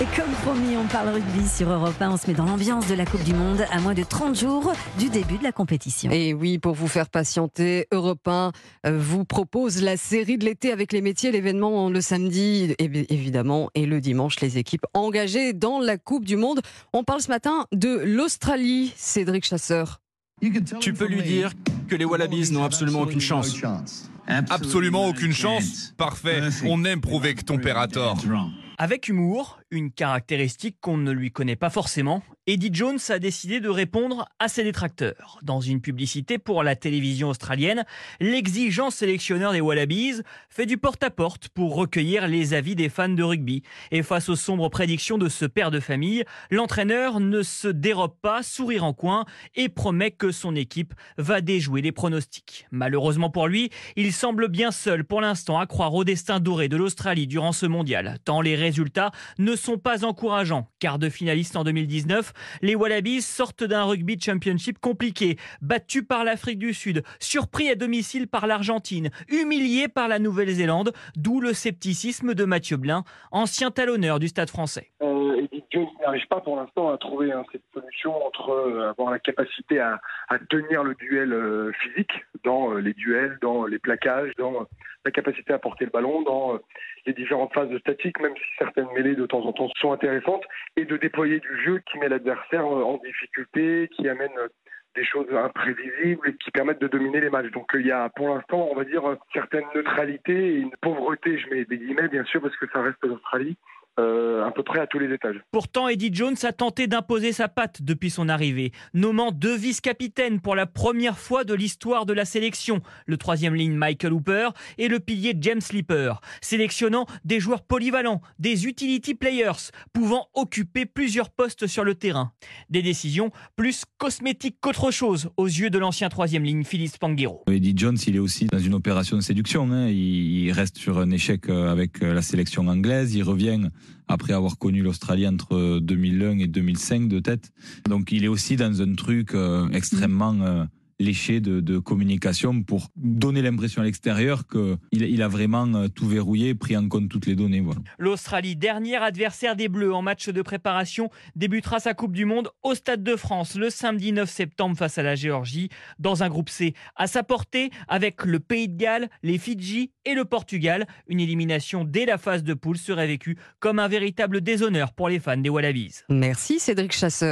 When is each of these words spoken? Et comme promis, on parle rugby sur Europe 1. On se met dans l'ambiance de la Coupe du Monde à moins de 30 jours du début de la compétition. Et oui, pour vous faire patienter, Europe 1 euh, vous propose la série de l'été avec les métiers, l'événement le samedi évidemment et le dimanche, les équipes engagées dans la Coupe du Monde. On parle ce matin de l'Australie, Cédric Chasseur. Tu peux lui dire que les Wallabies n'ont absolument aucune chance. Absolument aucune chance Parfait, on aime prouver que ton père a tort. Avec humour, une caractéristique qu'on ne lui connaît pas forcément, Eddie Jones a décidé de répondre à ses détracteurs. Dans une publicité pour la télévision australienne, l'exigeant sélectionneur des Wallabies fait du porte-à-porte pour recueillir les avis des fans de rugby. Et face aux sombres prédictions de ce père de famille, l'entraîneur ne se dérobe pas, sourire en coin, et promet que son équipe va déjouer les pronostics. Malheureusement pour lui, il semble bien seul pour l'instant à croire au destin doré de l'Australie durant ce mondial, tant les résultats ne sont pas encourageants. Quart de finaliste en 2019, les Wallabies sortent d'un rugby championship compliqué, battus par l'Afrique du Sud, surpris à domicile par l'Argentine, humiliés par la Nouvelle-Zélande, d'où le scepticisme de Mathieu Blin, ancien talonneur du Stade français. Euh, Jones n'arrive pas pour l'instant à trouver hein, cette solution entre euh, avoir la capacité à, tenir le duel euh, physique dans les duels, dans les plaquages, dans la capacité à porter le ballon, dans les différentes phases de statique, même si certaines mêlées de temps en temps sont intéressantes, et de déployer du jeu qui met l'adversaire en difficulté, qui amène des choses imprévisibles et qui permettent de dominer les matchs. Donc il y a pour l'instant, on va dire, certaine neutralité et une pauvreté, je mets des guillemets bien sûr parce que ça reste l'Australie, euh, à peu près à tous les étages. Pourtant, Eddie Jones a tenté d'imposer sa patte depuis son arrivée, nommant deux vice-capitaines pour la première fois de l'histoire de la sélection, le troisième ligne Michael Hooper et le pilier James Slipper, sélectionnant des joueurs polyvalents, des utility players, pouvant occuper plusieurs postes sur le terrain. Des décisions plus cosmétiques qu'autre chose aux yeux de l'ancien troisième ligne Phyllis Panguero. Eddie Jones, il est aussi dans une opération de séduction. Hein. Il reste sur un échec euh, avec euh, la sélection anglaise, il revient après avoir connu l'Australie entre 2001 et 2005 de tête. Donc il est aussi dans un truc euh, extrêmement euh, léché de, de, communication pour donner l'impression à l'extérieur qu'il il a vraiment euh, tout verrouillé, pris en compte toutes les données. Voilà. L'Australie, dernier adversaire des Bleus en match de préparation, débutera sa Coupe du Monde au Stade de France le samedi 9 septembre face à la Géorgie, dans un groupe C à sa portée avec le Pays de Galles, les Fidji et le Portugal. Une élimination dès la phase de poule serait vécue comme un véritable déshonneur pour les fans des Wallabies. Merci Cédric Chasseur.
Et 0.00 0.04
comme 0.16 0.30
promis, 0.42 0.76
on 0.76 0.86
parle 0.86 1.08
rugby 1.08 1.48
sur 1.48 1.68
Europe 1.72 2.00
1. 2.00 2.12
On 2.12 2.16
se 2.16 2.28
met 2.28 2.34
dans 2.34 2.44
l'ambiance 2.44 2.86
de 2.86 2.94
la 2.94 3.04
Coupe 3.04 3.24
du 3.24 3.34
Monde 3.34 3.64
à 3.68 3.80
moins 3.80 3.94
de 3.94 4.04
30 4.04 4.38
jours 4.38 4.72
du 4.96 5.08
début 5.08 5.38
de 5.38 5.42
la 5.42 5.50
compétition. 5.50 6.12
Et 6.12 6.32
oui, 6.34 6.58
pour 6.58 6.74
vous 6.74 6.86
faire 6.86 7.08
patienter, 7.08 7.88
Europe 7.90 8.28
1 8.28 8.52
euh, 8.86 8.96
vous 8.96 9.24
propose 9.24 9.82
la 9.82 9.96
série 9.96 10.38
de 10.38 10.44
l'été 10.44 10.70
avec 10.70 10.92
les 10.92 11.00
métiers, 11.00 11.32
l'événement 11.32 11.90
le 11.90 12.00
samedi 12.00 12.76
évidemment 12.78 13.70
et 13.74 13.86
le 13.86 14.00
dimanche, 14.00 14.38
les 14.38 14.56
équipes 14.56 14.86
engagées 14.94 15.52
dans 15.52 15.80
la 15.80 15.98
Coupe 15.98 16.24
du 16.24 16.36
Monde. 16.36 16.60
On 16.92 17.02
parle 17.02 17.20
ce 17.20 17.28
matin 17.28 17.66
de 17.72 18.00
l'Australie, 18.04 18.92
Cédric 18.94 19.44
Chasseur. 19.44 20.00
Tu 20.80 20.92
peux 20.92 21.08
lui 21.08 21.22
dire 21.24 21.50
que 21.88 21.96
les 21.96 22.04
Wallabies 22.04 22.52
n'ont 22.52 22.62
absolument 22.62 23.00
aucune 23.00 23.20
chance. 23.20 23.60
Absolument 24.28 25.08
aucune 25.08 25.32
chance 25.32 25.92
Parfait, 25.96 26.40
on 26.66 26.84
aime 26.84 27.00
prouver 27.00 27.34
que 27.34 27.42
ton 27.42 27.58
père 27.58 27.78
a 27.78 27.88
tort. 27.88 28.18
Avec 28.80 29.08
humour, 29.08 29.58
une 29.70 29.90
caractéristique 29.90 30.76
qu'on 30.80 30.96
ne 30.96 31.12
lui 31.12 31.30
connaît 31.30 31.56
pas 31.56 31.70
forcément, 31.70 32.22
Eddie 32.46 32.70
Jones 32.72 32.98
a 33.10 33.18
décidé 33.18 33.60
de 33.60 33.68
répondre 33.68 34.26
à 34.38 34.48
ses 34.48 34.64
détracteurs. 34.64 35.38
Dans 35.42 35.60
une 35.60 35.82
publicité 35.82 36.38
pour 36.38 36.62
la 36.62 36.76
télévision 36.76 37.28
australienne, 37.28 37.84
l'exigeant 38.20 38.90
sélectionneur 38.90 39.52
des 39.52 39.60
Wallabies 39.60 40.22
fait 40.48 40.64
du 40.64 40.78
porte-à-porte 40.78 41.50
pour 41.50 41.74
recueillir 41.74 42.26
les 42.26 42.54
avis 42.54 42.74
des 42.74 42.88
fans 42.88 43.10
de 43.10 43.22
rugby. 43.22 43.62
Et 43.90 44.02
face 44.02 44.30
aux 44.30 44.36
sombres 44.36 44.70
prédictions 44.70 45.18
de 45.18 45.28
ce 45.28 45.44
père 45.44 45.70
de 45.70 45.80
famille, 45.80 46.24
l'entraîneur 46.50 47.20
ne 47.20 47.42
se 47.42 47.68
dérobe 47.68 48.14
pas, 48.22 48.42
sourire 48.42 48.84
en 48.84 48.94
coin, 48.94 49.26
et 49.54 49.68
promet 49.68 50.10
que 50.10 50.32
son 50.32 50.56
équipe 50.56 50.94
va 51.18 51.42
déjouer 51.42 51.82
les 51.82 51.92
pronostics. 51.92 52.66
Malheureusement 52.70 53.28
pour 53.28 53.46
lui, 53.46 53.68
il 53.96 54.14
semble 54.14 54.48
bien 54.48 54.70
seul 54.70 55.04
pour 55.04 55.20
l'instant 55.20 55.58
à 55.58 55.66
croire 55.66 55.92
au 55.92 56.04
destin 56.04 56.40
doré 56.40 56.68
de 56.68 56.78
l'Australie 56.78 57.26
durant 57.26 57.52
ce 57.52 57.66
mondial, 57.66 58.18
tant 58.24 58.40
les 58.40 58.56
résultats 58.56 59.10
ne 59.38 59.54
sont 59.58 59.76
pas 59.76 60.04
encourageants. 60.04 60.68
Quart 60.78 60.98
de 60.98 61.08
finaliste 61.08 61.56
en 61.56 61.64
2019, 61.64 62.32
les 62.62 62.74
Wallabies 62.74 63.22
sortent 63.22 63.64
d'un 63.64 63.84
rugby 63.84 64.18
championship 64.18 64.78
compliqué, 64.78 65.36
battus 65.60 66.04
par 66.08 66.24
l'Afrique 66.24 66.58
du 66.58 66.72
Sud, 66.72 67.02
surpris 67.20 67.68
à 67.68 67.74
domicile 67.74 68.28
par 68.28 68.46
l'Argentine, 68.46 69.10
humiliés 69.28 69.88
par 69.88 70.08
la 70.08 70.18
Nouvelle-Zélande, 70.18 70.92
d'où 71.16 71.40
le 71.40 71.52
scepticisme 71.52 72.34
de 72.34 72.44
Mathieu 72.44 72.76
Blin, 72.76 73.04
ancien 73.30 73.70
talonneur 73.70 74.18
du 74.18 74.28
Stade 74.28 74.50
français. 74.50 74.92
Euh, 75.02 75.17
Jones 75.70 75.88
n'arrive 76.00 76.26
pas 76.28 76.40
pour 76.40 76.56
l'instant 76.56 76.90
à 76.90 76.98
trouver 76.98 77.32
hein, 77.32 77.44
cette 77.52 77.62
solution 77.74 78.14
entre 78.26 78.50
euh, 78.50 78.90
avoir 78.90 79.10
la 79.10 79.18
capacité 79.18 79.80
à, 79.80 80.00
tenir 80.48 80.82
le 80.82 80.94
duel 80.94 81.32
euh, 81.32 81.72
physique 81.80 82.24
dans 82.44 82.74
les 82.74 82.94
duels, 82.94 83.38
dans 83.42 83.66
les 83.66 83.78
plaquages, 83.78 84.32
dans 84.38 84.66
la 85.04 85.10
capacité 85.10 85.52
à 85.52 85.58
porter 85.58 85.84
le 85.84 85.90
ballon, 85.90 86.22
dans 86.22 86.58
les 87.06 87.12
différentes 87.12 87.52
phases 87.52 87.68
de 87.68 87.78
statique, 87.78 88.20
même 88.20 88.34
si 88.36 88.56
certaines 88.58 88.90
mêlées 88.94 89.14
de 89.14 89.26
temps 89.26 89.44
en 89.44 89.52
temps 89.52 89.68
sont 89.78 89.92
intéressantes, 89.92 90.44
et 90.76 90.84
de 90.84 90.96
déployer 90.96 91.40
du 91.40 91.64
jeu 91.64 91.80
qui 91.90 91.98
met 91.98 92.08
l'adversaire 92.08 92.66
en 92.66 92.98
difficulté, 92.98 93.88
qui 93.94 94.08
amène 94.08 94.30
des 94.94 95.04
choses 95.04 95.26
imprévisibles 95.32 96.28
et 96.28 96.36
qui 96.36 96.50
permettent 96.50 96.80
de 96.80 96.88
dominer 96.88 97.20
les 97.20 97.30
matchs. 97.30 97.50
Donc 97.52 97.70
il 97.74 97.86
y 97.86 97.92
a 97.92 98.08
pour 98.10 98.28
l'instant, 98.28 98.68
on 98.70 98.74
va 98.74 98.84
dire, 98.84 99.02
certaine 99.32 99.64
neutralité 99.74 100.54
et 100.54 100.56
une 100.56 100.74
pauvreté, 100.80 101.38
je 101.38 101.48
mets 101.50 101.64
des 101.64 101.78
guillemets 101.78 102.08
bien 102.08 102.24
sûr 102.24 102.40
parce 102.40 102.56
que 102.56 102.66
ça 102.72 102.82
reste 102.82 103.04
l'Australie, 103.04 103.56
euh, 103.98 104.46
à 104.46 104.50
peu 104.50 104.62
près 104.62 104.80
à 104.80 104.86
tous 104.86 104.98
les 104.98 105.12
étages. 105.12 105.36
Pourtant, 105.50 105.88
Eddie 105.88 106.10
Jones 106.12 106.36
a 106.42 106.52
tenté 106.52 106.86
d'imposer 106.86 107.32
sa 107.32 107.48
patte 107.48 107.82
depuis 107.82 108.10
son 108.10 108.28
arrivée, 108.28 108.72
nommant 108.94 109.32
deux 109.32 109.56
vice-capitaines 109.56 110.40
pour 110.40 110.54
la 110.54 110.66
première 110.66 111.18
fois 111.18 111.44
de 111.44 111.54
l'histoire 111.54 112.06
de 112.06 112.12
la 112.12 112.24
sélection, 112.24 112.80
le 113.06 113.16
troisième 113.16 113.54
ligne 113.54 113.74
Michael 113.74 114.12
Hooper 114.12 114.50
et 114.78 114.88
le 114.88 115.00
pilier 115.00 115.34
James 115.40 115.60
Slipper, 115.60 116.14
sélectionnant 116.40 117.06
des 117.24 117.40
joueurs 117.40 117.62
polyvalents, 117.62 118.20
des 118.38 118.66
utility 118.66 119.14
players, 119.14 119.70
pouvant 119.92 120.28
occuper 120.34 120.86
plusieurs 120.86 121.30
postes 121.30 121.66
sur 121.66 121.84
le 121.84 121.94
terrain. 121.94 122.32
Des 122.70 122.82
décisions 122.82 123.30
plus 123.56 123.84
cosmétiques 123.98 124.58
qu'autre 124.60 124.90
chose 124.90 125.30
aux 125.36 125.46
yeux 125.46 125.70
de 125.70 125.78
l'ancien 125.78 126.08
troisième 126.08 126.44
ligne 126.44 126.64
Phyllis 126.64 126.92
Panguero. 127.00 127.42
Eddie 127.50 127.74
Jones, 127.76 127.98
il 128.06 128.16
est 128.16 128.20
aussi 128.20 128.46
dans 128.46 128.58
une 128.58 128.74
opération 128.74 129.16
de 129.16 129.22
séduction. 129.22 129.70
Hein. 129.72 129.88
Il 129.88 130.52
reste 130.52 130.78
sur 130.78 130.98
un 130.98 131.10
échec 131.10 131.48
euh, 131.48 131.70
avec 131.70 132.02
euh, 132.02 132.14
la 132.14 132.22
sélection 132.22 132.66
anglaise, 132.68 133.14
il 133.14 133.22
revient 133.22 133.70
après 134.08 134.32
avoir 134.32 134.58
connu 134.58 134.82
l'Australie 134.82 135.26
entre 135.26 135.78
2001 135.80 136.38
et 136.38 136.46
2005 136.46 137.08
de 137.08 137.20
tête. 137.20 137.52
Donc 137.88 138.10
il 138.12 138.24
est 138.24 138.28
aussi 138.28 138.56
dans 138.56 138.80
un 138.82 138.94
truc 138.94 139.34
euh, 139.34 139.68
extrêmement 139.70 140.34
euh, 140.40 140.64
léché 140.98 141.40
de, 141.40 141.60
de, 141.60 141.78
communication 141.78 142.62
pour 142.62 142.88
donner 142.96 143.42
l'impression 143.42 143.82
à 143.82 143.84
l'extérieur 143.84 144.46
qu'il 144.46 144.78
il 144.92 145.22
a 145.22 145.28
vraiment 145.28 145.66
euh, 145.74 145.88
tout 145.88 146.08
verrouillé, 146.08 146.54
pris 146.54 146.76
en 146.76 146.88
compte 146.88 147.08
toutes 147.08 147.26
les 147.26 147.36
données. 147.36 147.60
Voilà. 147.60 147.80
L'Australie, 147.98 148.56
dernier 148.56 148.96
adversaire 148.96 149.56
des 149.56 149.68
Bleus 149.68 149.94
en 149.94 150.02
match 150.02 150.28
de 150.28 150.42
préparation, 150.42 151.10
débutera 151.36 151.80
sa 151.80 151.94
Coupe 151.94 152.12
du 152.12 152.24
Monde 152.24 152.48
au 152.62 152.74
Stade 152.74 153.02
de 153.02 153.16
France 153.16 153.54
le 153.54 153.70
samedi 153.70 154.12
9 154.12 154.28
septembre 154.28 154.76
face 154.76 154.98
à 154.98 155.02
la 155.02 155.14
Géorgie, 155.14 155.68
dans 155.98 156.22
un 156.22 156.28
groupe 156.28 156.48
C 156.48 156.74
à 156.96 157.06
sa 157.06 157.22
portée 157.22 157.70
avec 157.86 158.24
le 158.24 158.40
Pays 158.40 158.68
de 158.68 158.76
Galles, 158.76 159.08
les 159.22 159.38
Fidji 159.38 159.92
et 160.04 160.14
le 160.14 160.24
Portugal. 160.24 160.86
Une 161.06 161.20
élimination 161.20 161.84
dès 161.84 162.06
la 162.06 162.18
phase 162.18 162.42
de 162.42 162.54
poule 162.54 162.78
serait 162.78 163.06
vécue 163.06 163.36
comme 163.60 163.78
un 163.78 163.88
véritable 163.88 164.40
déshonneur 164.40 164.92
pour 164.92 165.08
les 165.08 165.20
fans 165.20 165.36
des 165.36 165.48
Wallabies. 165.48 166.00
Merci 166.08 166.58
Cédric 166.58 166.92
Chasseur. 166.92 167.26